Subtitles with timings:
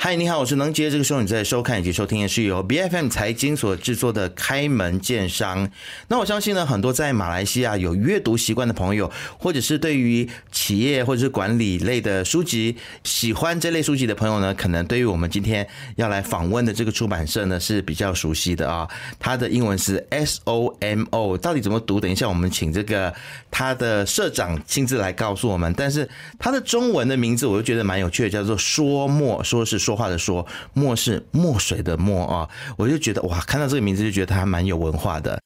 [0.00, 0.88] 嗨，你好，我是能杰。
[0.88, 5.66] 这个时候你在收看以及收听的是由 B F M 财经所制作的《开门见商》。
[6.06, 15.66] 那我相信呢，很多在马来西亚有阅读习惯的朋友，或者是对于企业或者是管理类的书籍喜欢这类书籍的朋友呢，可能对于我们今天
[15.96, 18.88] 要来访问的这个出版社呢是比较熟悉的啊。
[19.18, 22.00] 它的英文是 S O M O，到底怎么读？
[22.00, 23.12] 等一下我们请这个
[23.50, 25.74] 它的社长亲自来告诉我们。
[25.76, 26.08] 但是
[26.38, 29.87] 它的中文的名字我就觉得蛮有趣的，叫做说墨，说是。
[29.88, 35.40] 说话的说，墨是墨水的墨啊，我就觉得哇，看到这个名字就觉得他还蛮有文化的。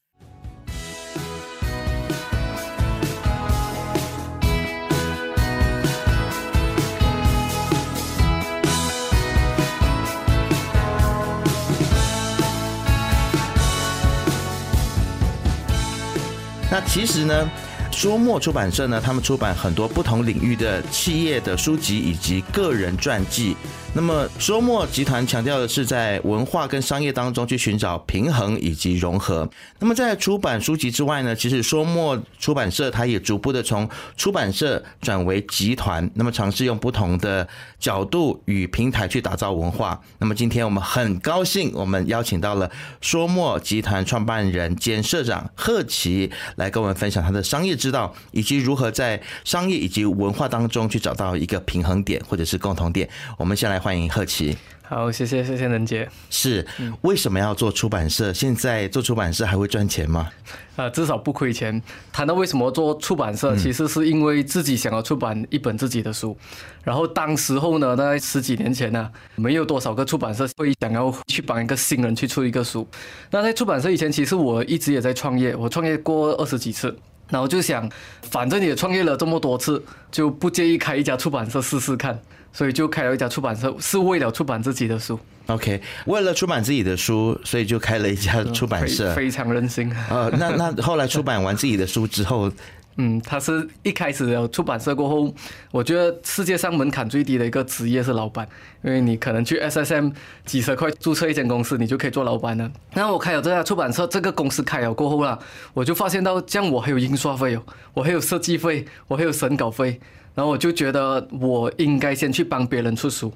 [16.68, 17.48] 那其实呢？
[17.92, 23.54] 说墨出版社呢，他们出版很多不同领域的企业的书籍以及个人传记。
[23.94, 29.48] 那么，说墨集团强调的是在文化跟商业当中去寻找平衡以及融合。
[29.78, 37.46] 那么，在出版书籍之外呢，其实说墨出版社它也逐步的从出版社转为集团，那么尝试用不同的
[37.78, 40.00] 角度与平台去打造文化。
[40.18, 42.70] 那么，今天我们很高兴，我们邀请到了
[43.02, 53.06] 说墨集团创办人兼社长贺奇来跟我们分享他的商业之道，以及如何在商业以及文化当中去找到一个平衡点或者是共同点。
[53.36, 53.82] 我们先来。
[53.82, 56.08] 欢迎贺奇，好，谢谢谢谢任杰。
[56.30, 56.64] 是
[57.00, 58.32] 为什么要做出版社？
[58.32, 60.28] 现在做出版社还会赚钱吗？
[60.76, 61.82] 呃，至少不亏钱。
[62.12, 66.38] 谈到为什么做出版社，其实是因为自己想要出版一本自己的书。
[66.84, 72.86] 然后当时候呢，大概十几年前呢，没有多少个出版社会想要去帮一个新人去出一个书。
[73.32, 76.96] 那在出版社以前，其实我一直也在创业，我创业过二十几次。
[77.32, 77.90] 然后就想，
[78.30, 82.16] 反正也创业了这么多次，就不介意开一家出版社试试看。
[82.54, 85.18] 所以就开了一家出版社，是为了出版自己的书。
[85.46, 89.90] OK，为了出版自己的书，所以就开了一家出版社，非常任性。
[90.10, 92.52] 呃，那那后来出版完自己的书之后。
[92.96, 95.34] 嗯，他是一开始有出版社过后，
[95.70, 98.46] 我觉得世界上门槛最低的一个职业是老板，
[98.82, 100.12] 因为你可能去 SSM
[100.44, 102.70] 几十块注册一间公司，你就可以做老板了。
[102.92, 105.38] 然后我开了这家出版社，这个公司开了过后啦，
[105.72, 107.62] 我就发现到，这样我还有印刷费哦，
[107.94, 109.98] 我还有设计费，我还有审稿费，
[110.34, 113.32] 然后我就觉得我应该先去帮别人出书。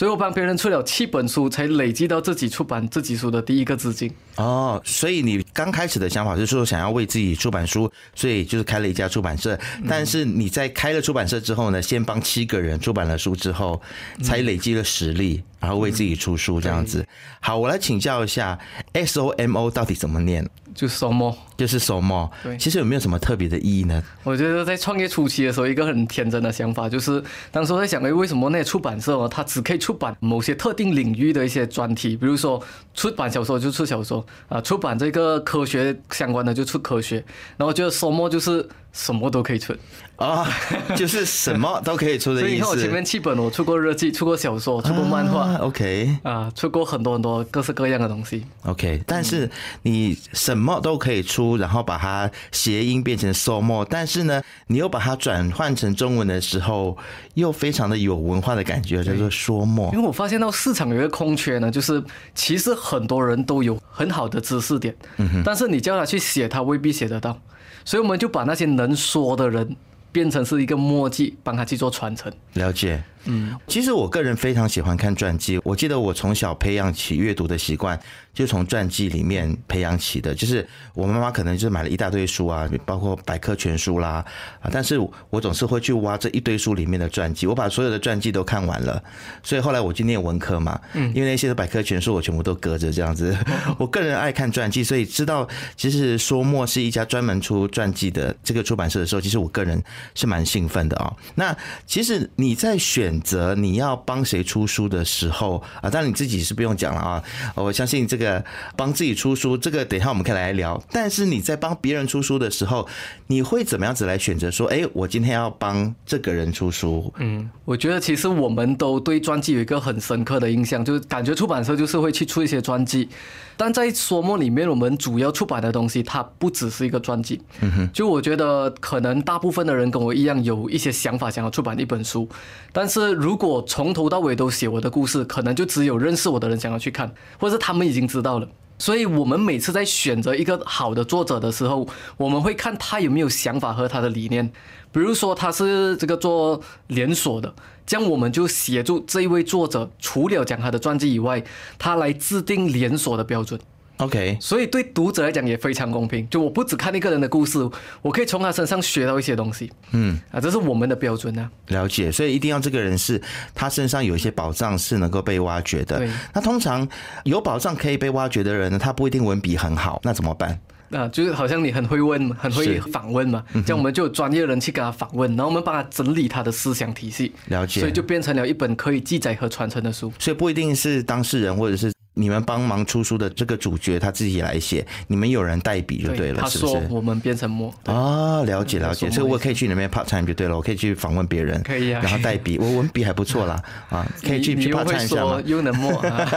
[0.00, 4.10] 所以我帮别人出了七本书，才累积到自己出版自己书的第一个资金。
[4.36, 9.60] 哦，所以你刚开始的想法就是说想要为自己出版书，所以就是开了一家出版社。
[9.86, 13.78] 但是你在开了出版社之后呢，先帮七个人出版了书之后，
[14.22, 17.06] 才累积了实力，然后为自己出书这样子。
[17.38, 18.58] 好，我来请教一下
[18.94, 20.48] ，S O M O 到底怎么念？
[20.74, 22.30] 就 SOMO，就是 SOMO。
[22.42, 24.02] 对，其实有没有什么特别的意义呢？
[24.22, 32.62] 我觉得在创业初期的时候，一个很天真的想法就是，当时在想，哎，为什么那些出版社哦，它只可以出版某些特定领域的一些专题，比如说
[32.94, 37.24] 出版小说就出小说啊，出版这个科学相关的就出科学，
[37.56, 39.74] 然后觉得 SOMO 就是什么都可以出。
[40.16, 40.46] 啊，
[40.94, 42.46] 就是什么都可以出的意思。
[42.46, 49.02] 所以你看我前面七本，我出过日记，出过小说，出过漫画，OK，啊，出过很多很多各式各样的东西，OK。
[49.06, 56.98] 但是你什么都可以出，然后把它谐音变成 so more，但是呢，你又把它转换成中文的时候，
[57.32, 59.90] 又非常的有文化的感觉，叫做说墨。
[59.94, 62.02] 因为我发现到市场有一个空缺呢，就是
[62.34, 67.38] 其实很多人都有很好的知识点，嗯但是你叫他去写，他未必写得到，
[67.86, 69.76] 所以我们就把那些能说的人。
[70.12, 72.32] 变成是一个墨迹，帮他去做传承。
[72.54, 73.00] 了解。
[73.24, 75.60] 嗯，其实我个人非常喜欢看传记。
[75.62, 77.98] 我记得我从小培养起阅读的习惯，
[78.32, 80.34] 就从传记里面培养起的。
[80.34, 84.24] 就是我妈妈可能就是买了一大堆书啊，包括百科全书啦
[84.60, 84.98] 啊，但是
[85.28, 87.46] 我总是会去挖这一堆书里面的传记。
[87.46, 89.02] 我把所有的传记都看完了，
[89.42, 93.36] 所以后来我去念文科嘛，嗯，因为那些的百科全书我全部都搁着这样子。
[93.78, 99.82] 我个人爱看传记，所以知道其实说墨是一家专门出传记的这个出版社的时候，其实我个人
[100.14, 101.12] 是蛮兴奋的啊。
[101.34, 101.54] 那
[101.84, 103.09] 其实你在选。
[103.10, 107.22] 选择你要帮谁出书的时候啊，当然你自己是不用讲了啊。
[107.56, 108.42] 我相信这个
[108.76, 110.80] 帮自己出书，这个等一下我们可以来聊。
[110.92, 112.86] 但是你在帮别人出书的时候，
[113.26, 114.48] 你会怎么样子来选择？
[114.48, 117.12] 说，哎，我今天要帮这个人出书。
[117.18, 123.08] 嗯，我觉得其实我们都对专辑有一个很深刻的印象，就是感觉出版社就是会去出一些专辑。
[123.56, 127.42] 但在说梦里面，我们主要出版的东西，它不只是一个专辑。
[127.60, 132.28] 嗯哼，就我觉得可能大部分的人跟我一样，有一些想法想要出版一本书，
[132.72, 132.99] 但是。
[133.00, 138.48] 是如果从头到尾都写我的故事，可能就只有认识我的人想要去看，或者是他们已经知道了。
[138.78, 141.86] 所以，我们每次在选择一个好的作者的时候，
[142.16, 144.50] 我们会看他有没有想法和他的理念。
[144.90, 147.54] 比如说，他是这个做连锁的，
[147.84, 151.44] 这样我们就协助这一位作者，除了讲他的传记以外，
[151.78, 153.60] 他来制定连锁的标准。
[154.00, 157.58] OK，所以对读者来讲也非常公平，就我不只看一个人的故事，
[158.02, 159.70] 我可以从他身上学到一些东西。
[159.92, 162.10] 嗯，啊，这是我们的标准呢、了解。
[162.10, 163.20] 所以一定要这个人是
[163.54, 166.10] 他身上有一些宝藏是能够被挖掘的对。
[166.32, 166.86] 那通常
[167.24, 170.58] 有宝藏可以被挖掘的人呢，他不一定文笔很好，那怎么办？
[170.90, 177.78] 啊，就是好像你很会问，很会访问嘛，这样我们就有专业人去跟他访问，然后我们帮他整理他的思想体系，了解。
[177.80, 180.12] 所以就变成了一本可以记载和传承的书。
[180.18, 186.86] 所以不一定是当事人或者是你们帮忙出书的这个主角他自己来写，你们有人代笔就对了，他是不是？
[186.90, 195.42] 我们变成墨，啊哦，了解了解，嗯所以我可以去那边 part time 就对了，我可以去访问别人，可以啊然后代笔，我文笔还不错啦，啊，可以去去你你又 part time 一下吗？
[195.46, 196.28] 又能墨啊，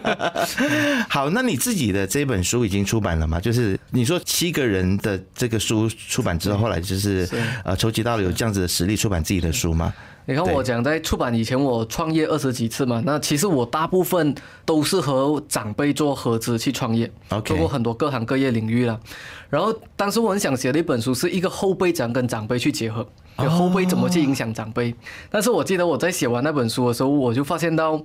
[1.10, 3.40] 好，那你自己的这本书已经出版了吗？
[3.40, 9.92] 就是你说七个人的这个书出版之后，后来就是是呃筹集到了有这样子的实力出版自己的书吗？
[10.26, 14.34] 你看我讲在出版以前，我创业二十几次嘛，那其实我大部分
[14.64, 17.10] 都是和长辈做合资去创业
[17.44, 18.98] 做过很多各行各业领域了。
[19.50, 23.06] 然后当时我很想写的一本书是一个后辈怎样跟长辈去结合，
[23.38, 24.94] 就后辈怎么去影响长辈。
[25.30, 28.02] 但是我记得我在写完那本书的时候，我就发现到。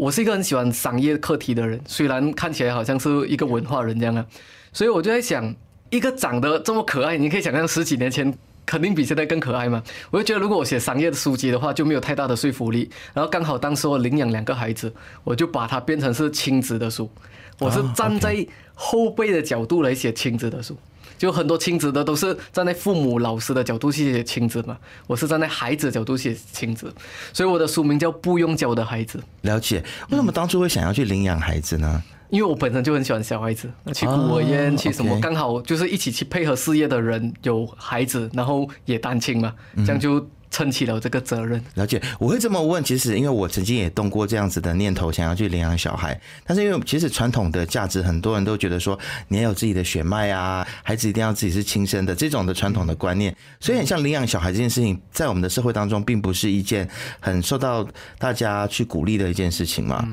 [0.00, 4.24] 我是一个很喜欢商业课题的人，虽然看起来好像是一个文化人这样啊，
[4.72, 5.52] 所以我就在想，
[5.90, 8.32] 一个长得这么可爱，你可以想象十几年前
[8.68, 9.82] 肯定比现在更可爱嘛。
[10.10, 12.90] 我就觉得如果我写商业的书籍的话，就没有太大的说服力。
[13.14, 14.92] 然后刚好当时我领养两个孩子，
[15.24, 17.10] 我就把它变成是亲子的书，
[17.58, 20.76] 我是站在后辈的角度来写亲子的书。
[21.16, 24.76] 就很多亲子的都是站在父母、老师的角度去写亲子嘛，
[25.06, 26.92] 我是站在孩子的角度写亲子，
[27.32, 29.18] 所以我的书名叫《不用教的孩子》。
[29.40, 32.02] 了解，为什么当初会想要去领养孩子呢？
[32.30, 41.62] 因为我本身就很喜欢小孩子，去孤儿院，哦去什么刚好就是一起去配合事业的人有孩子，然后也单亲嘛，这样就撑起了这个责任。
[41.74, 48.98] 了解，我会这么问，其实因为我曾经也动过这样子的念头，想要去领养小孩，但是因为其实传统的价值，很多人都觉得说
[49.28, 56.88] 你要有自己的血脉啊，孩子一定要自己是亲生的这种的传统的观念，所以很像领养小孩这件事情，在我们的社会当中，并不是一件
[57.20, 57.86] 很受到
[58.18, 60.06] 大家去鼓励的一件事情嘛。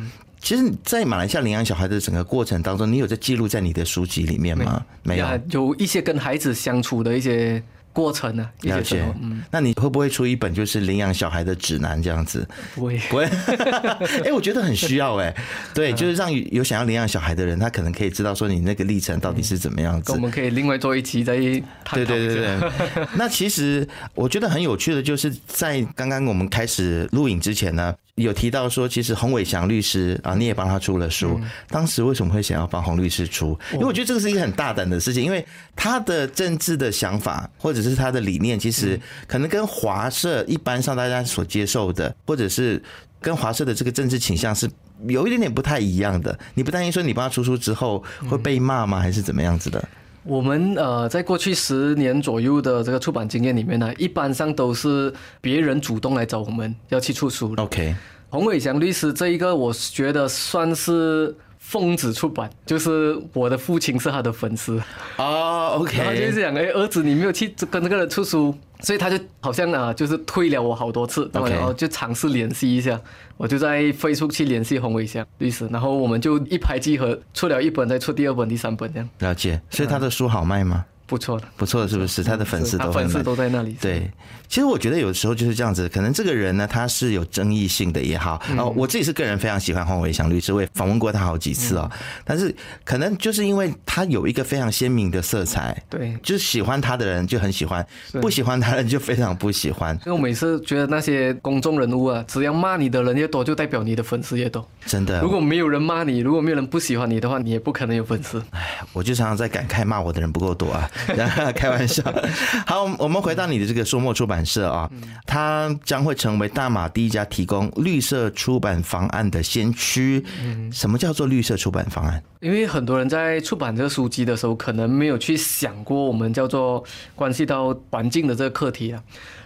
[0.46, 4.86] 其实，在马来西亚领养小孩的整个过程当中，你有在记录在你的书籍里面吗？
[5.02, 5.26] 没有。
[5.50, 7.60] 有一些跟孩子相处的一些
[7.92, 9.04] 过程啊，了解
[9.50, 12.48] 那你会不会出一本就是领养小孩的指南这样子？
[12.76, 12.96] 不会。
[13.10, 13.26] 不会，
[14.24, 15.36] 哎、我觉得很需要 哎、
[15.74, 20.22] 对，就是让有想要领养小孩的人，他可能可以知道说你那个历程到底是怎么样子跟我。
[20.22, 21.38] 们可以另外做一期再
[21.84, 22.36] 探讨对对对。
[22.36, 22.72] 对，
[23.18, 31.40] 那其实我觉得很有趣的，就是在刚刚我们开始录影之前呢，有提到说，其实洪伟祥律师啊，你也帮他出了书。
[31.68, 33.58] 当时为什么会想要帮洪律师出？
[33.74, 35.46] 因为我觉得这个是一个很大胆的事情，因为
[35.76, 38.98] 他的政治的想法或者是他的理念，其实
[39.28, 42.82] 可能跟华社一般上大家所接受的，或者是
[43.20, 44.70] 跟华社的这个政治倾向是。
[45.10, 48.98] 有一点点不太一样的，你不担心说你帮他出书之后会被骂吗？
[48.98, 49.90] 还是怎么样子的？
[50.26, 57.54] 我们呃，在过去十年左右的这个出版经验里面呢，一般上都是别人主动来找我们要去出书。
[57.58, 57.96] OK，
[58.30, 64.82] 洪伟祥律师这一个，我觉得算是疯子出版，就是我的父亲是他的粉丝，
[65.18, 73.00] 哦然后他就是讲，哎，儿子你没有去跟这个人出书，所以他就好像啊，就是推了我好多次，然后就尝试联系一下，
[73.38, 79.10] 我就在 Facebook 去联系洪伟祥律师，然后我们就一拍即合，出了一本，再出第二本、第三本，这样。
[79.20, 80.86] 了解，所以他的书好卖吗？
[81.08, 82.24] 不错的，不错的，是不是？
[82.24, 83.22] 他的粉丝都粉丝。
[83.22, 84.10] 都在那里，对，
[84.48, 91.90] 其实我觉得有时候就是这样子，可能这个人呢，他是有争议性的也好，哦，我自己是个人非常喜欢黄伟祥律师，我也访问过他好几次哦，
[92.24, 96.16] 但是可能就是因为他有一个非常鲜明的色彩，对。
[96.22, 97.86] 就是喜欢他的人就很喜欢，
[98.22, 104.68] 不喜欢他的人就非常不喜欢，因为我每次觉得那些公众人物啊，只要骂你的人越多，就代表你的粉丝越多。
[104.86, 105.30] 真的如。
[105.30, 108.42] 果没有人骂你，如果没有人不喜欢你的话，你也不可能有粉丝。
[108.52, 110.90] 哎我就常常在感慨骂我的人不够多啊，
[111.56, 112.04] 开玩笑。
[112.66, 114.90] 好，我们回到你的这个书墨出版社啊，
[115.26, 120.24] 它将会成为大马第一家提供绿色出版方案的先驱。
[120.72, 122.22] 什么叫做绿色出版方案？
[122.40, 126.84] 因为很多人在出版这个书籍的时候，可能没有去想过我们叫做
[127.16, 129.02] 关系到环境的这个课题啊。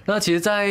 [0.05, 0.67] 那其实，在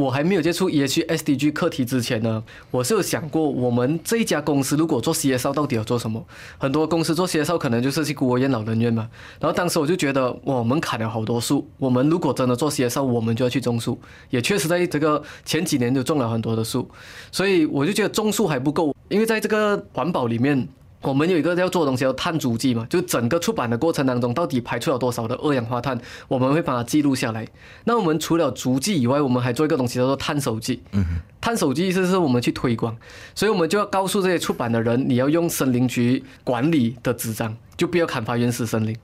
[0.00, 6.24] 我还没有接触 EH SDG 课题之前呢，我是有想过，我们这一家公司如果做 CSO 到底要做什么？
[6.56, 9.06] 很多公司做 CSO 可能就是去孤儿院、老人院嘛。
[9.38, 11.68] 然后当时我就觉得，哇，我们砍了好多树。
[11.76, 14.00] 我们如果真的做 CSO，我们就要去种树。
[14.30, 16.88] 也确实在这个前几年就种了很多的树，
[17.30, 20.66] 所以我就觉得种树还不够，因为在这个环保里面。
[21.02, 27.46] 我们有一个要做的东西叫碳足迹嘛，就整个出版的过程当中，到底排出了多少的二氧化碳，我们会把它记录下来。
[27.84, 30.82] 那我们除了足迹以外，我们还做一个东西叫做碳手记。
[30.92, 31.04] 嗯
[31.40, 32.94] 碳手记意思是我们去推广，
[33.34, 37.56] 所以我们就要告诉这些出版的人，你要用森林局管理的纸张。
[37.78, 38.94] 就不要砍伐原始森林，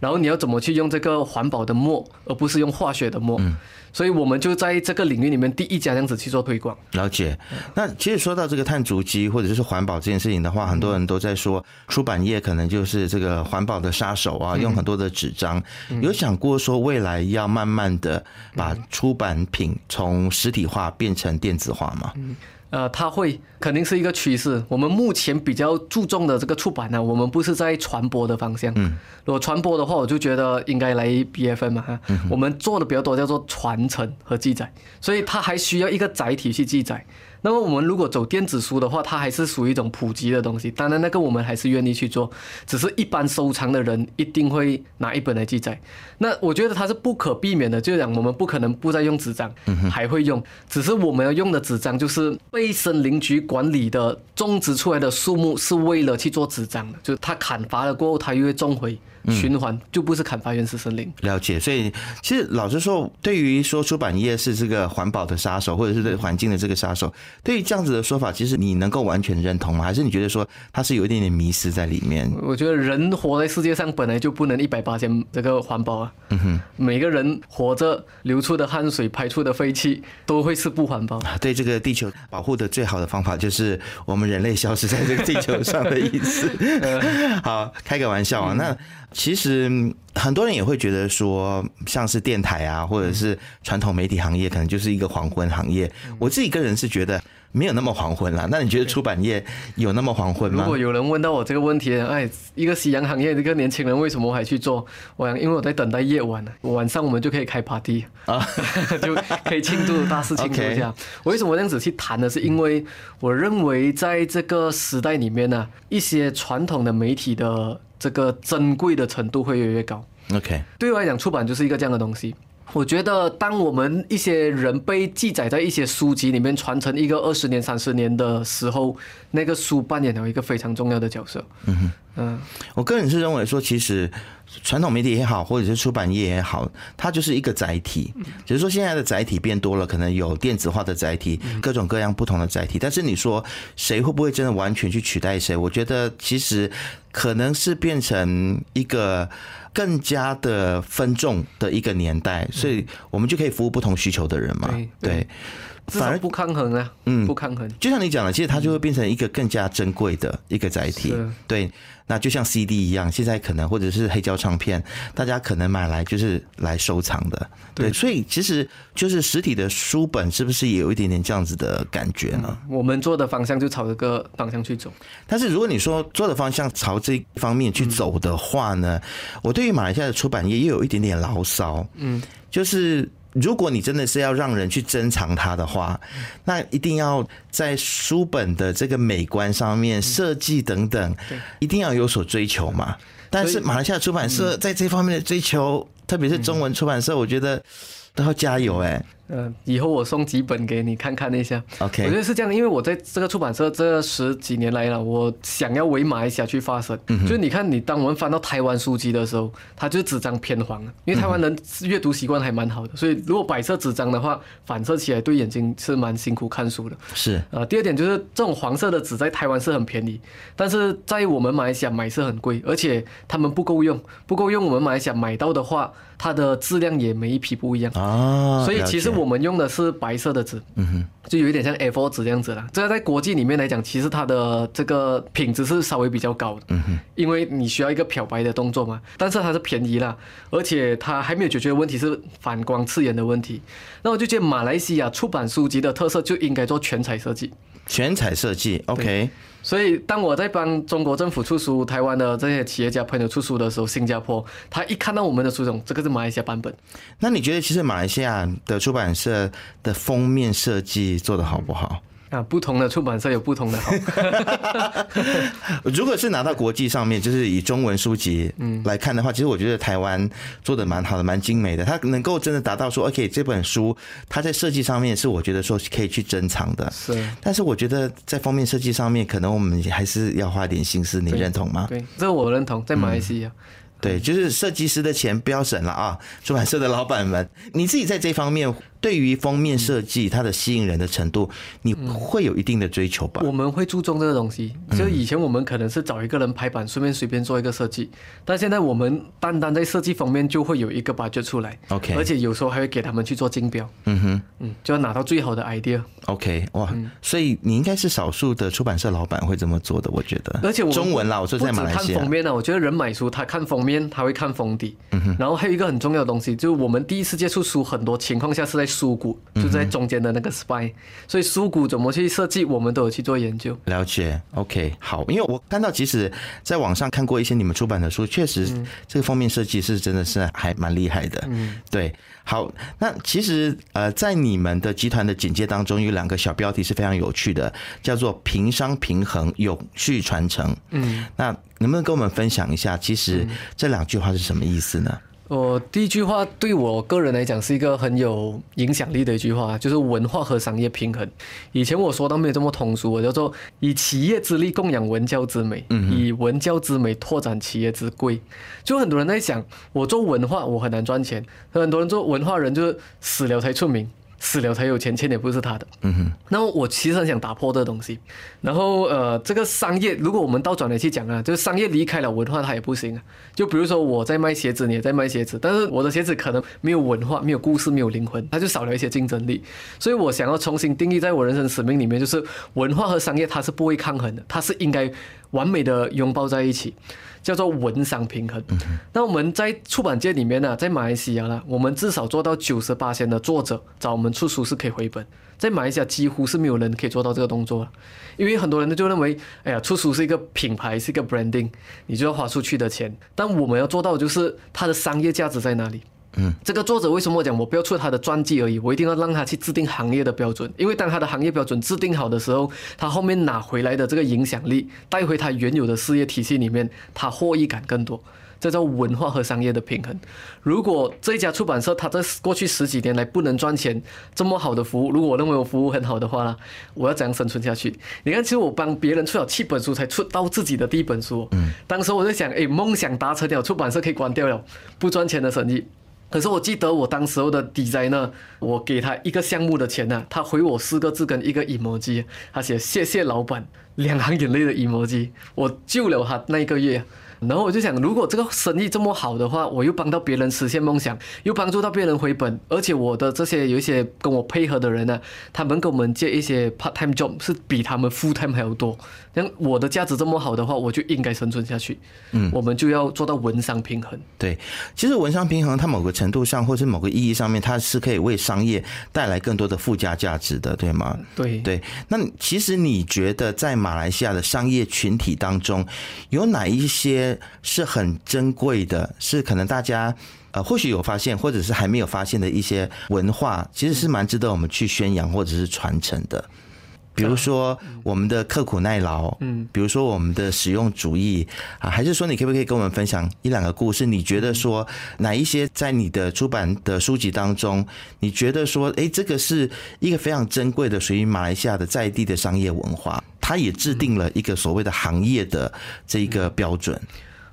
[0.00, 3.38] 然后你要怎么去用这个环保的墨，而不是用化学的墨。
[3.92, 6.76] 所以我们就在这个领域里面第一家这样子去做推广。
[6.92, 7.38] 了解。
[7.74, 15.62] 那其实说到这个碳足迹或者是环保这件事情的话，很多人都在说出版业可能就是这个环保的杀手啊，用很多的纸张。
[16.00, 18.24] 有想过说未来要慢慢的
[18.56, 22.12] 把出版品从实体化变成电子化吗？
[22.72, 24.64] 呃，它会肯定是一个趋势。
[24.66, 28.72] 我们目前比较注重的这个出版呢，我们不是在传播的方向。
[28.76, 28.94] 嗯，
[29.26, 32.00] 如果传播的话，我就觉得应该来 BFM 嘛哈。
[32.30, 37.04] 我们做的比较多叫做传承和记载，所以它还需要一个载体去记载。
[37.42, 40.70] 那么我们如果走电子书的话，它还是属于一种普及的东西。
[40.70, 42.30] 当然，那个我们还是愿意去做，
[42.66, 45.80] 只是一般收藏的人一定会拿一本来记载。
[46.18, 49.52] 那我觉得它是不可避免的，就讲我们不可能不再用纸张，
[49.90, 58.96] 还会用，只是我们要用的纸张就是被森林局管理的种植出来的树木，是为了去做纸张的，就是它砍伐了过后，它又会种回。
[59.28, 61.12] 循环就不是砍伐原始森林。
[61.20, 67.12] 了解，所以其实老实说，对于说出版业是这个环保的杀手，或者是对环境的这个杀手，
[67.42, 69.84] 对于这样子的说法，其实你能够完全认同吗？
[69.84, 72.30] 还是你觉得说它是有一点点迷失在里面？
[72.42, 76.12] 我觉得人活在世界上本来就不能一百八千这个环保啊。
[76.30, 81.20] 嗯哼，每个人活着流出的汗水、排出的废气都会是不环保。
[81.40, 86.50] 对这个地球保护的最好的方法就是我们人类消失在这个地球上的意思。
[87.44, 88.76] 好，开个玩笑啊，那。
[89.12, 89.70] 其实
[90.14, 95.90] 很多人也会觉得说，像是电台啊，或者是传统媒体行业，可能就是一个黄昏行业。
[96.18, 98.46] 我自己个人是觉得没有那么黄昏啦。
[98.50, 99.44] 那你觉得出版业
[99.76, 100.64] 有那么黄昏吗？
[100.64, 104.84] 如果有人问到我这个问题，哎，一个夕阳行业，一个年轻人为什么还去做？
[105.16, 106.50] 我想，因为我在等待夜晚呢。
[106.62, 108.46] 晚上我们就可以开 party 啊，
[109.02, 109.14] 就
[109.44, 110.94] 可以庆祝大事庆祝一下。
[111.24, 112.28] 为什么这样子去谈呢？
[112.28, 112.84] 是因为
[113.20, 117.80] 我认为在这个时代里面呢，一些传统的媒体的。
[118.02, 120.04] 这个珍贵的程度会越来越高。
[120.34, 122.34] OK，对我来讲，出版就是一个这样的东西。
[122.72, 128.96] 我觉得，当我们一些人被记载在一些书籍里面传承一个二十年、三十年的时候，
[129.30, 131.44] 那个书扮演了一个非常重要的角色。
[131.66, 132.40] 嗯哼，嗯，
[132.74, 134.10] 我个人是认为说，其实。
[134.62, 138.12] 传统媒体也好，或者是出版业也好，它就是一个载体。
[138.44, 142.78] 只是说现在的载体变多了，可能有电子化的载体，各种各样不同的载体。
[142.78, 143.44] 但是你说
[143.76, 145.56] 谁会不会真的完全去取代谁？
[145.56, 146.70] 我觉得其实
[147.10, 149.28] 可能是变成一个
[149.72, 154.68] 更加的分众的一个年代，所以我们就可以服务不同需求的人嘛。
[155.00, 155.26] 对。
[155.88, 157.68] 反而不抗衡啊，嗯，不抗衡。
[157.78, 161.14] 就像你讲的，其实它就会变成一个更加珍贵的一个载体。
[161.46, 161.70] 对，
[162.06, 164.82] 那就像 CD 一样，现在可能或者是黑胶唱片，
[165.14, 167.50] 大家可能买来就是来收藏的。
[167.74, 172.56] 对，所以其实就是实体的书本，是不是也有一点点这样子的感觉呢？
[172.68, 174.90] 我们做的方向就朝这个方向去走。
[175.26, 179.00] 但是如果你说做的方向朝这方面去走的话呢，
[179.42, 181.86] 我对于马来西亚的出版业又有一点点牢骚。
[181.96, 183.10] 嗯，就是。
[183.32, 185.98] 如果你真的是要让人去珍藏它的话，
[186.44, 191.16] 那一定要在书本的这个美观上面设计等等，
[191.58, 192.96] 一定要有所追求嘛。
[193.30, 197.62] 但是马来西亚出版社在这方面的追求，特别是中文出版社，我觉得
[198.14, 199.02] 都要加油哎。
[199.28, 201.62] 嗯，以后我送几本给你看看一下。
[201.78, 206.98] OK，我觉得是这样的，因为我在这个出版社这十几年来了，我想要为马来西亚去发声。
[207.08, 216.96] 嗯就是你看，你当我们翻到台湾书籍的时候，它就纸张偏黄了，因为台湾人阅读习惯还蛮好的，所以如果白色纸张的话，反射起来对眼睛是蛮辛苦看书的。
[217.14, 220.20] 是啊，第二点就是这种黄色的纸在台湾是很便宜，
[220.54, 228.62] 但是在我们马来西亚买是很贵，而且他们不够用，不够用，我们马来西亚买到的话，它的质量也每一批不一样啊。
[228.66, 229.21] 所以其实我。
[229.22, 232.66] 我们用的是白色的纸，嗯哼，就有一点像 A4 纸这样子了。
[232.72, 239.00] 这个在国际里面来讲，其实它的这个品质是稍微比较高的，嗯哼，因为你需要一个漂白的动作嘛。
[239.16, 240.16] 但是它是便宜啦，
[240.50, 243.62] 而且它还没有解决的问题是反光刺眼的问题。
[244.02, 247.52] 那我就觉得马来西亚出版书籍的特色就应该做全彩设计。
[247.86, 249.30] 全彩设计，OK。
[249.62, 256.74] 所以，当我在帮中国政府出书、台湾的这些企业家朋友出书的时候，新加坡他一看到我们的书种，这个是马来西亚版本。
[257.20, 259.50] 那你觉得，其实马来西亚的出版社
[259.82, 262.02] 的封面设计做得好不好？
[262.32, 263.92] 啊，不同的出版社有不同的好。
[265.84, 268.50] 如果是拿到国际上面，就是以中文书籍
[268.84, 270.28] 来看的话，其实我觉得台湾
[270.64, 271.84] 做的蛮好的，蛮精美的。
[271.84, 273.94] 它能够真的达到说，OK，这本书
[274.30, 276.90] 它在设计上面是我觉得说可以去珍藏的。
[276.90, 277.12] 是。
[277.42, 281.20] 但是我觉得在封面设计上面，可能我们还是要花点心思。
[281.20, 281.86] 你认同吗？
[281.90, 282.82] 对，这个我认同。
[282.86, 283.52] 在马来西亚。
[284.00, 286.18] 对，就是设计师的钱不要省了啊！
[286.42, 288.74] 出版社的老板们，你自己在这方面。
[289.02, 291.50] 对于封面设计，它的吸引人的程度，
[291.82, 293.42] 你会有一定的追求吧？
[293.44, 294.74] 我们会注重这个东西。
[294.96, 298.08] 就以前我们可能是找一个人排版，顺便随便做一个设计，
[298.44, 301.76] 但现在我们单单在设计方面就会有一个 budget 出来。
[301.88, 303.86] OK，而且有时候还会给他们去做竞标。
[304.04, 306.00] 嗯哼，嗯，就要拿到最好的 idea。
[306.26, 310.60] OK，哇，所以你应该是少数的出版社老板会这么做的，我觉得。
[310.62, 312.18] 而且我中文啦，我说在马来西亚。
[312.18, 314.96] 看封面呢，我觉得人买书他看封面，他会看封底。
[315.10, 319.38] 嗯哼，然后还有一个很重要的东西，就是我们第一次接触书，很多情况下是在书骨。
[319.54, 320.90] 就在中间的那个 spine，
[321.28, 323.78] 所以书骨怎么去设计，我们都有去做研究。
[323.84, 326.32] 了解，OK，好，因为我看到，其实
[326.62, 328.66] 在网上看过一些你们出版的书，确实
[329.06, 331.44] 这个封面设计是真的是还蛮厉害的。
[331.50, 332.10] 嗯，对，
[332.44, 337.70] 好，那其实呃，在你们的集团的简介当中，有两个小标题是非常有趣的，
[338.02, 340.74] 叫做“平商平衡，永续传承”。
[340.92, 343.46] 嗯，那能不能跟我们分享一下，其实
[343.76, 345.18] 这两句话是什么意思呢？
[345.54, 351.30] 我第一句话对我个人来讲是一个很有影响力的一句话，就是文化和商业平衡。
[351.72, 358.40] 以前我说到没有这么通俗，我叫做以企业之力供养文教之美，以文教之美拓展企业之贵。
[358.82, 364.08] 就很多人在想，我做文化我很难赚钱，很多人做文化人就是死了才出名。
[364.44, 365.86] 死了才有钱，钱也不是他的。
[366.00, 366.32] 嗯哼。
[366.48, 368.18] 那么我其实很想打破这个东西。
[368.60, 373.22] 然后呃，这个商业，如果我们倒转来去讲啊，就是商业离开了文化，它也不行啊。
[373.54, 379.62] 就比如说我在卖鞋子，你也在卖鞋子，但是我的鞋子可能没有文化，没有故事，没有灵魂，它就少了一些竞争力。
[380.00, 382.42] 所以我想要重新定义，在我人生使命里面，就是
[382.74, 385.08] 文化和商业它是不会抗衡的，它是应该
[385.52, 386.92] 完美的拥抱在一起。
[387.42, 388.62] 叫做文商平衡。
[389.12, 395.26] 那我们在出版界里面呢，在马来西亚呢，我们至少做到九十八线的作者找我们出书是可以回本。
[395.58, 397.86] 在马来西亚几乎是没有人可以做到这个动作，
[398.36, 401.70] 因为很多人呢就认为，哎呀，出书是一个品牌，是一个 branding，
[402.06, 403.16] 你就要花出去的钱。
[403.34, 406.02] 但我们要做到就是它的商业价值在哪里？
[406.36, 408.78] 嗯，这个作者为什么讲我不要出他的传记而已？
[408.78, 418.22] 我一定要让他去制定行业的标准，因为当他的行业标准制定好的时候，他后面拿回来的这个影响力带回他原有的事业体系里面，他获益感更多。
[418.58, 420.16] 这叫文化和商业的平衡。
[420.62, 424.00] 如果这家出版社他在过去十几年来不能赚钱，
[424.36, 426.56] 这么好的服务，如果我认为我服务很好的话呢，
[426.94, 427.92] 我要怎样生存下去？
[428.22, 431.48] 你看，其实我帮别人出了七本书才出到自己的第一本书。
[431.50, 434.64] 嗯，当时我在想，哎，梦想达成了，出版社可以关掉了，
[435.00, 435.84] 不赚钱的生意。
[436.32, 447.04] 可是我记得我当时候的底灾呢，我给他一个项目的钱呢，他回我四个字跟一个 emoji，他写谢谢老板，两行眼泪的 emoji，我救了他那一个月。
[447.48, 455.20] 然后我就想，如果这个生意这么好的话，我又帮到别人实现梦想，又帮助到别人回本，而且我的这些有一些跟我配合的人呢，
[455.52, 458.96] 他们给我们借一些 part time job，是比他们 full time 还要多。
[459.34, 461.98] 像我的价值这么好的话，我就应该生存下去。
[462.32, 464.18] 嗯，我们就要做到文商平衡。
[464.38, 464.58] 对，
[464.94, 471.18] 其实文商平衡，它某个程度上，或是某个意义上面，它是可以为商业带来更多的附加价值的，对吗？
[471.34, 471.80] 对对。
[472.08, 475.84] 那其实你觉得，在马来西亚的商业群体当中，
[476.28, 477.31] 有哪一些？
[477.62, 480.14] 是很珍贵的，是可能大家
[480.52, 486.44] 呃或许有发现，或者是还没有发现的一些文化，其实是蛮值得我们去宣扬或者是传承的。
[487.14, 491.46] 比如说我们的刻苦耐劳，嗯，比如说我们的实用主义
[491.78, 494.06] 啊，还是说你可不可以跟我们分享一两个故事？
[494.06, 494.86] 你觉得说
[495.18, 497.86] 哪一些在你的出版的书籍当中，
[498.20, 503.22] 你觉得说，哎，这个是一个非常珍贵的属于马来西亚的在地的商业文化？
[503.42, 505.70] 它也制定了一个所谓的行业的
[506.06, 506.98] 这一个标准。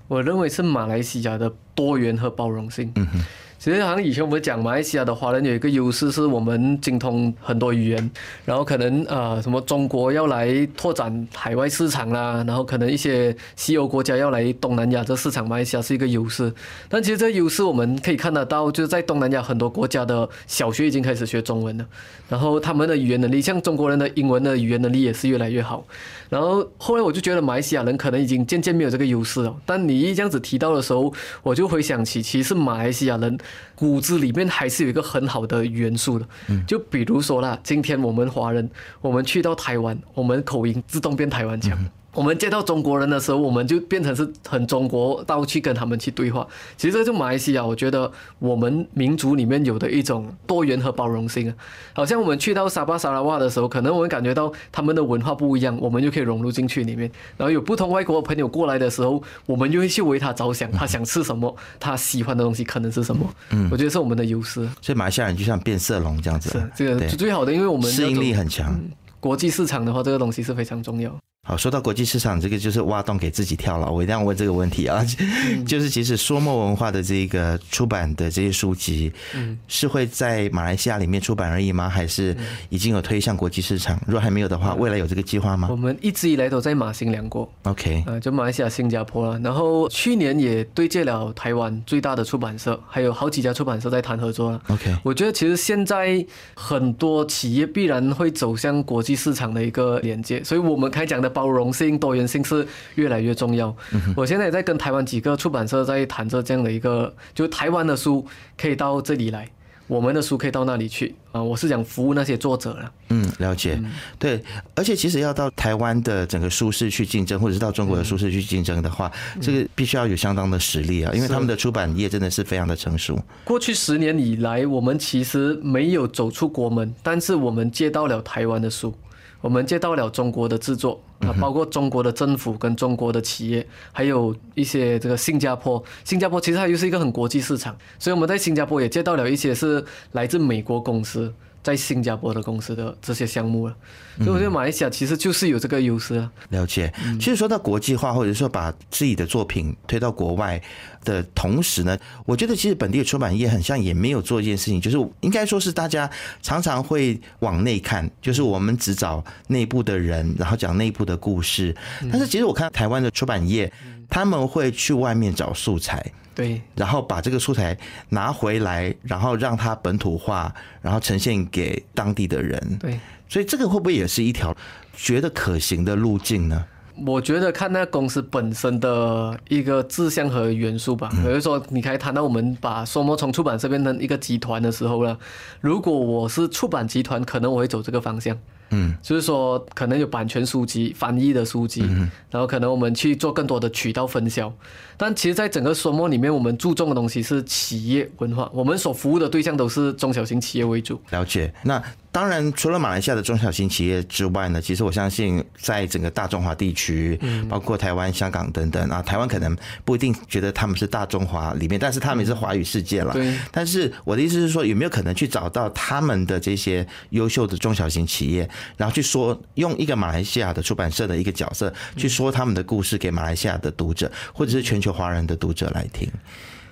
[0.08, 2.90] 我认为是马来西亚的多元和包容性。
[2.96, 3.20] 嗯哼。
[3.60, 8.12] 其实好像以前我们讲马来西亚的华人有一个优势，是我们精通很多语言，
[8.46, 16.50] 然后可能呃什么中国要来拓展海外市场啦，然后可能一些西欧国家要来东南亚这市场，马来西亚是一个优势。
[16.88, 21.86] 但其实这优势我们可以看得到，就是在东南亚很多国家的小学已经开始学中文了，
[22.30, 25.86] 然后他们的语言能力，像中国人的英文的语言能力也是越来越好。
[26.30, 29.54] 然后后来我就觉得马来西亚人可能已经渐渐没有这个优势了。
[29.66, 31.12] 但你一这样子提到的时候，
[31.44, 33.38] 我就回想起，其实马来西亚人。
[33.76, 36.26] 骨子里面还是有一个很好的元素的。
[36.68, 38.70] 就比如说啦，今天我们华人，
[39.02, 41.78] 我们去到台湾，我们口音自动变台湾腔。
[42.20, 46.46] 我们见到中国人的时候，我们就变成是很中国到去跟他们去对话。
[46.76, 51.56] 其实这就马来西亚，我觉得我们民族里面有的一种多元和包容性啊。
[51.94, 57.10] 好像我们去到沙巴、沙拉哇的时候，可能我们感觉到他们的文化不一样，我们就可以融入进去里面。
[57.38, 63.34] 然后有不同外国朋友过来的时候，我们就会去为他着想，他想吃什么，他喜欢的东西可能是什么。
[63.52, 64.68] 嗯，我觉得是我们的优势。
[64.82, 68.78] 所以马来西亚人就像变色龙这样子，是这个是最好的，因为我们适应力很强。
[69.22, 71.18] 国际市场的话，这个东西是非常重要。
[71.50, 73.92] 好，说到国际市场，这个就是挖洞给自己跳了。
[73.92, 75.04] 我一定要问这个问题啊，
[75.66, 81.90] 就是其实说墨文化的这个出版的这些书籍，嗯是会在马来西亚里面出版而已吗？
[81.90, 82.38] 还是
[82.70, 84.00] 已经有推向国际市场？
[84.06, 85.70] 如果还没有的话，未来有这个计划吗？
[85.72, 89.40] 我们一直以来都在马新两国，OK，呃，就马来西亚、新加坡了。
[89.40, 94.62] 然后去年也对接了台湾最大的出版社，还有好几家出版社在谈合作了。
[94.68, 101.39] OK，我觉得其实现在很多企业必然会走向国际市场的一个连接，所以我们开讲的。
[101.40, 103.74] 包容性、多元性是越来越重要。
[104.14, 108.26] 我现在也在跟台湾几个出版社在谈着这样的一个，就台湾的书
[108.58, 109.50] 可以到这里来，
[109.88, 111.42] 我们的书可以到那里去啊。
[111.42, 112.92] 我是讲服务那些作者了。
[113.08, 113.82] 嗯，了解。
[114.18, 114.44] 对，
[114.76, 123.18] 而且其实要到台湾的整个书市去竞争，或者是到中国的书市去竞争的话，这个必须要有相当的实力啊，因为他们的出版业真的是非常的成熟。
[123.46, 128.94] 过去十年以来，我们其实没有走出国门，但是我们接到了台湾的书。
[129.42, 135.82] 我们接到了中国的制作啊，包括中国的政府跟中国的企业，还有一些这个新加坡。
[136.04, 141.34] 新加坡其实它又是一个很国际市场，所以我们在新加坡也接到了一些是来自美国公司。
[141.62, 143.76] 在新加坡的公司的这些项目了，
[144.18, 146.32] 所以我觉得马来西亚其实就是有这个优势啊。
[146.50, 150.62] 了解，其实说到国际化，或者说把自己的作品推到国外
[151.04, 156.10] 的同时呢，我觉得其实本地的出版业很像也没有做一件事情，就是应该说是大家
[156.42, 161.76] 常常会往内看，就是我们只找内部的人，然后讲内部的故事。
[162.12, 163.72] 但是其实我看台湾的出版业，
[164.10, 166.04] 他们会去外面找素材。
[166.40, 172.78] 对，然后把这个素材拿回来，然后让它本土化，然后呈现给当地的人。
[172.80, 172.98] 对，
[173.28, 174.56] 所以这个会不会也是一条
[174.94, 176.66] 觉得可行的路径呢？
[177.06, 181.10] 我觉得看那公司本身的一个志向和元素吧。
[181.12, 185.18] 比如说，你可以谈到我们把说魔从出版社变成一个集团的时候呢，
[185.62, 188.38] 如果我是出版集团，可能我会走这个方向。
[188.72, 194.54] 嗯，就是说可能有版权书籍、翻译的书籍，嗯然后可能我们去做更多的渠道分销。
[194.98, 201.00] 但其实，在整个说墨里面，我们注重的东西是企业文化，我们所服务的对象都是中小型企业为主。
[201.12, 201.54] 了解。
[201.64, 201.82] 那
[202.20, 209.56] 当然，除了马来西亚的中小型企业之外呢，其实我相信，在整个大中华地区，包括台湾、香港等等啊，台湾可能
[209.86, 213.14] 不一定觉得他们是大中华里面，但是他们也是华语世界了。
[213.14, 213.34] 对。
[213.54, 218.50] 但是我的意思是说，有没有可能去找到他们的这些优秀的中小型企业？
[218.76, 226.12] 然后去说，用一个马来西亚的出版社的一个角色去说他们的故事给马来西亚的读者，或者是全球华人的读者来听。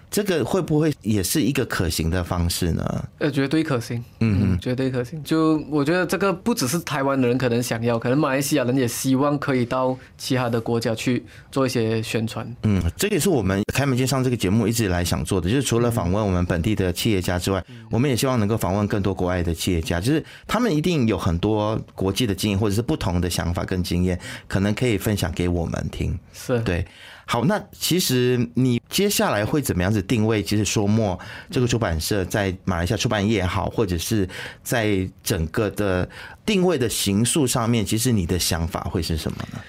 [0.09, 3.09] 这个会不会也是一个可行的方式呢？
[3.19, 5.21] 呃，绝对可行，嗯，绝对可行。
[5.23, 12.47] 就我觉得这个不只是台湾的人可能想要，可能马来西亚人也希望可以到其他的国家去做一些宣传。
[12.63, 24.17] 嗯，这也是我们开门见上这个节目一直以来想做的，就是除了访问我们本地的企业家之外，我们也希望能够访问更多国外的企业家，就是他们一定有很多国际的经验或者是不同的想法跟经验，
[24.47, 26.17] 可能可以分享给我们听。
[26.33, 26.85] 是对。
[27.29, 30.41] 好，那其实你接下来会怎么样子定位？
[30.41, 31.19] 其实说墨
[31.51, 34.27] 这个出版社在马来西亚出版业也好，或者是
[34.63, 36.09] 在整个的
[36.45, 39.59] 定位的形塑上面，其实你的想法会是什么呢？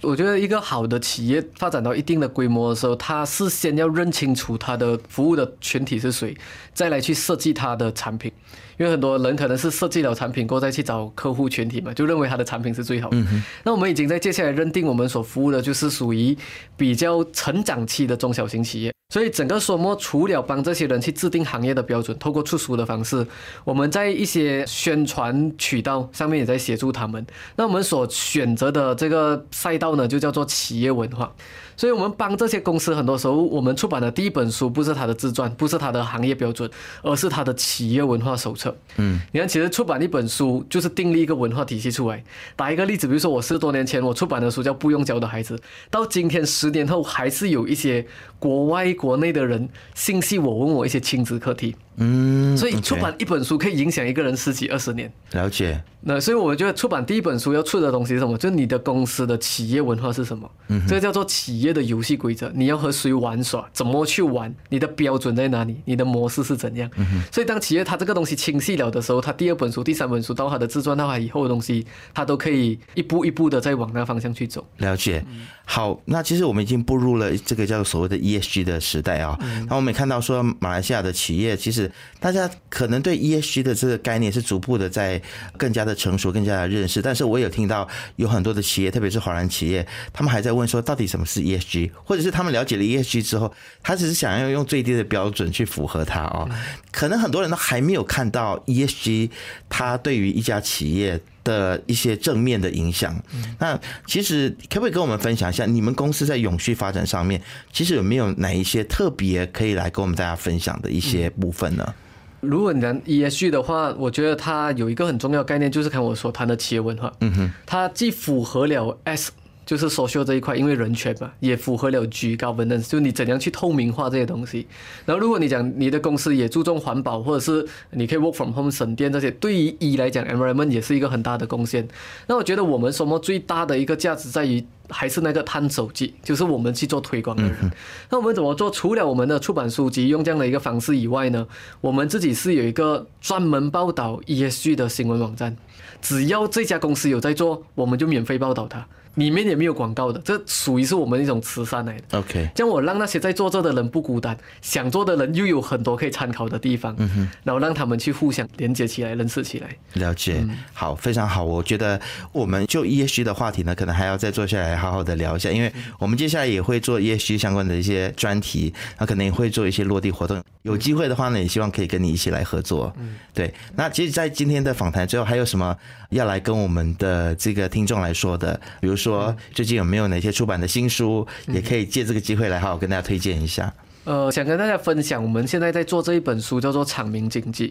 [0.00, 6.36] 我觉得一个好的企业发展到一定的规模的时候，它是先要认清楚它的服务的群体是谁，
[6.72, 8.30] 再来去设计它的产品。
[8.78, 13.16] 因为很多人可能是设计了产品过后再去找客户群体嘛，就认为他的产品是最好的。
[13.64, 16.36] 那我们已经在接下来认定我们所服务的就是属于
[16.76, 18.92] 比较成长期的中小型企业。
[19.12, 23.26] 所以整个说墨除了帮这些人去制定行业的标准，透过出书的方式，
[23.62, 27.26] 我们在一些宣传渠道上面也在协助他们。
[27.56, 31.30] 那我们所选择的这个赛道呢，就叫做企业文化。
[31.74, 36.70] 所以，我们帮这些公司，很多时候我们出版的第一本书不是他的自传，不是他的行业标准，
[37.02, 38.74] 而是他的企业文化手册。
[38.96, 42.22] 嗯，你看，其实出版一本书就是订立一个文化体系出来。
[42.54, 45.56] 打一个例子，比如说我十多年前我出版的书叫《不用教的孩子》，
[45.90, 48.06] 到今天十年后，还是有一些
[48.38, 51.74] 国外、国内的人信息我，问我一些亲子课题。
[51.96, 55.12] 嗯，所以出版一本书可以影响一个人十几二十年。
[55.32, 58.38] 了解，那所以我觉得出版第一本书要出的东西是什么？
[58.38, 60.48] 就是你的公司的企业文化是什么？
[60.68, 62.50] 嗯这个叫做企业的游戏规则。
[62.54, 63.68] 你要和谁玩耍？
[63.74, 64.54] 怎么去玩？
[64.70, 65.76] 你的标准在哪里？
[65.84, 66.88] 你的模式是怎样？
[66.96, 71.84] 嗯所以当企业它这个东西清晰了的时候，它第二本书、第三本书到它的自传到它以后的东西，
[72.14, 74.66] 它都可以一步一步的在往那个方向去走。
[74.78, 75.22] 了解。
[75.64, 79.38] 好，那其实我们已经步入了这个叫做所谓的 ESG 的时代啊。
[79.68, 85.20] 那我们也看到说，马来西亚的企业其实大家可能对 ESG 的这个概念是逐步的在
[85.56, 87.00] 更加的成熟、更加的认识。
[87.00, 93.52] 但是我有听到有很多的企业，特别是华人企业，他们还在问说，到底什么是 ESG，或者是他们了解了 ESG 之后，
[93.82, 96.48] 他只是想要用最低的标准去符合它哦。
[96.90, 99.30] 可能很多人都还没有看到 ESG
[99.70, 103.14] 它对于一家企业的一些正面的影响。
[103.58, 107.40] 那其实可不可以跟我们分享一下，你们公司在永续发展上面，
[107.72, 111.94] 其实有没有哪一些特别可以来跟我们大家分享的一些部分呢？
[112.40, 117.12] 如果你能 ESG 的话，我觉得它有一个很重要的概念，就是看我所谈的企业文化。
[117.20, 119.30] 嗯哼，它既符合了 S。
[119.64, 124.66] 就是 social 这一块，因为人权嘛，也符合了 G governance，就你怎样去透明化这些东西。
[125.06, 131.86] 然后，如果你讲你的公司也注重环保，或者是你可以 work from home 省电这些，对于 E 来讲，environment 也是一个很大的贡献。
[132.26, 137.70] 那我觉得我们什么最大的一个价值在于，还是那个探手机，就是我们去做推广的人。
[138.10, 138.70] 那我们怎么做？
[138.70, 141.46] 除了我们的出版书籍用这样的一个方式以外呢，
[141.80, 145.56] 我们自己是有一个专门报道 ESG 的新闻网站，
[146.00, 148.86] 只要这家公司有在做，我们就免费报道它。
[149.14, 152.18] 里面也没有广告的，这属于是我们一种慈善来的。
[152.18, 159.68] OK，这样我让那些在做这的人不孤单，想做的人又有很多可以参考的地方，嗯哼然后让他们去互相连接起来、认识起来。
[159.94, 161.44] 了解，好，非常好。
[161.44, 162.00] 我觉得
[162.32, 170.42] 我们就 ESG 的话题呢，可能还要再坐下来好好的聊一下，因为我们接下来也会做 ESG 相关的一些专题，那可能也会做一些落地活动。
[170.62, 172.92] 有机会的话呢，也希望可以跟你一起来合作。
[172.98, 173.52] 嗯对。
[173.74, 175.76] 那其实，在今天的访谈最后，还有什么
[176.12, 178.58] 要来跟我们的这个听众来说的？
[178.80, 183.72] 比如说，最近有没有哪些出版的新书，也可以借这个机会来好好跟大家推荐一下。
[184.04, 187.68] 呃，想跟大家分享，我们现在在做这一本书，叫做《场民经济》。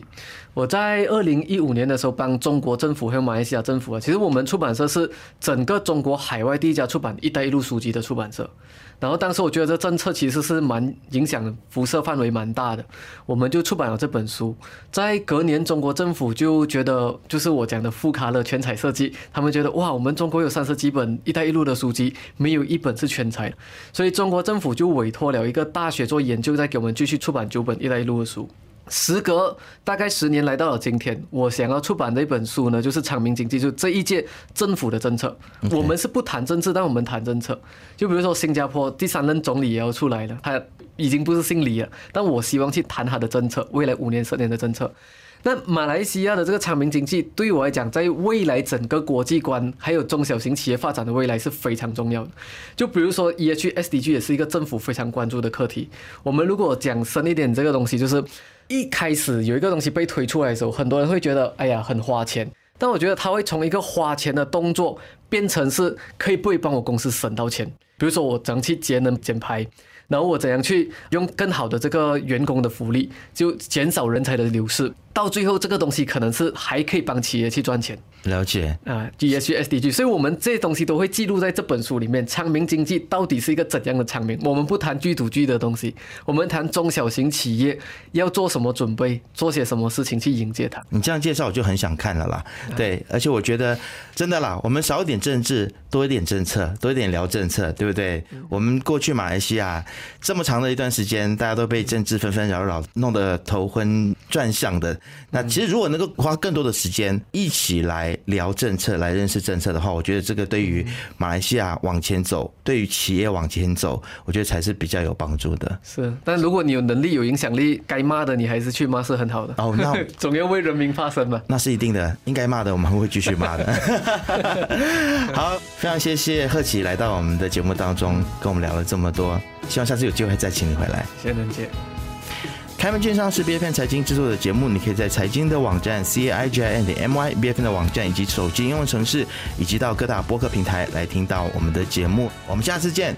[0.54, 8.50] 我在二零一五年的时候，帮中国政府还有马来西亚政府啊，其实我们出版社是整个中国海外第一家出版“一带一路”书籍的出版社。
[9.02, 12.86] 然后当时我觉得这政策其实是蛮影响辐射范围蛮大的，
[13.26, 14.56] 我们就出版了这本书。
[14.92, 23.52] 在隔年，中国政府就觉得，就是我讲的富卡勒全彩设计，他们觉得哇，我们中国有三十几本“一带一路”的书籍，没有一本是全彩，
[23.92, 28.48] 所以中国政府就委托了一个大学做研究，再给我们继续出版九本“一带一路”的书。
[28.92, 35.36] 时隔大概十年来到了今天，我想要出版的一本书呢，就是《长明经济》，就这一届政府的政策。
[35.72, 37.60] 我们是不谈政治，但我们谈政策。
[37.96, 40.62] 就比如说新加坡第三任总理也要出来了，他
[40.98, 44.94] 已经不是姓李了，但我希望去谈他的政策，未来五年、十年的政策。
[45.44, 52.32] 那马来西亚的这个长明经济，对我来讲，在未来整个国际观还有中小型企业发展的未来是非常重要的。
[52.76, 55.90] 就比如说 EH SDG 也是一个政府非常关注的课题。
[56.22, 58.24] 我们如果讲深一点，这个东西就是
[58.68, 62.50] 一开始有一个东西被推出来的时候，很多人会觉得，哎呀，很花钱。
[62.78, 64.98] 但我觉得它会从一个花钱的动作
[65.30, 67.66] 变成是可以不会帮我公司省到钱。
[67.98, 69.66] 比如说我怎样去节能减排，
[70.08, 74.92] 然后我怎样去用更好的这个员工的福利，就减少人才的流失。
[75.14, 82.26] 到最后，这个东西可能是还可以帮企业去赚钱了解，啊，ESG、SDG，所以我们这些东西都会记录在这本书里面。
[82.28, 84.40] 昌明经济到底是一个怎样的昌明？
[84.44, 85.94] 我们不谈剧组剧的东西，
[86.24, 87.78] 我们谈中小型企业
[88.12, 90.82] 要做什么准备，做些什么事情去迎接它。
[90.90, 92.46] 你这样介绍我就很想看了啦。
[92.78, 93.78] 对，而且我觉得
[94.14, 98.24] 真的啦，我们少一点政治，多一点政策，多一点聊政策，对不对？
[98.50, 99.84] 我们过去马来西亚
[100.22, 104.96] 这么长的一段时间，大家都被政治纷纷扰扰，弄得头昏转向的。
[105.30, 110.86] 那其实如果能够花更多的时间一起来聊政策，来认识政策的话，我觉得这个对于
[111.18, 115.80] 马来西亚往前走，对于企业往前走，我觉得才是比较有帮助的。
[115.84, 119.54] 是，但如果你有能力、有影响力，该骂的你还是去骂是很好的。
[119.58, 121.42] 哦那 总要为人民发声嘛。
[121.48, 123.74] 那是一定的，应该骂的我们会继续骂的。
[125.34, 131.06] 好，非常谢谢贺启来到我们的节目当中，跟我们聊了这么多，希望下次有机会再请你回来。
[131.22, 131.70] 谢谢任姐。
[132.82, 137.64] 开门见山是 B F N 财经制作的节目，你可以在财经的网站 c i g i n 点 m y b f n
[137.64, 139.24] 的网站以及手机应用程式，
[139.60, 142.32] 以及到各大播客平台来听到我们的节目。
[142.48, 143.16] 我们下次见。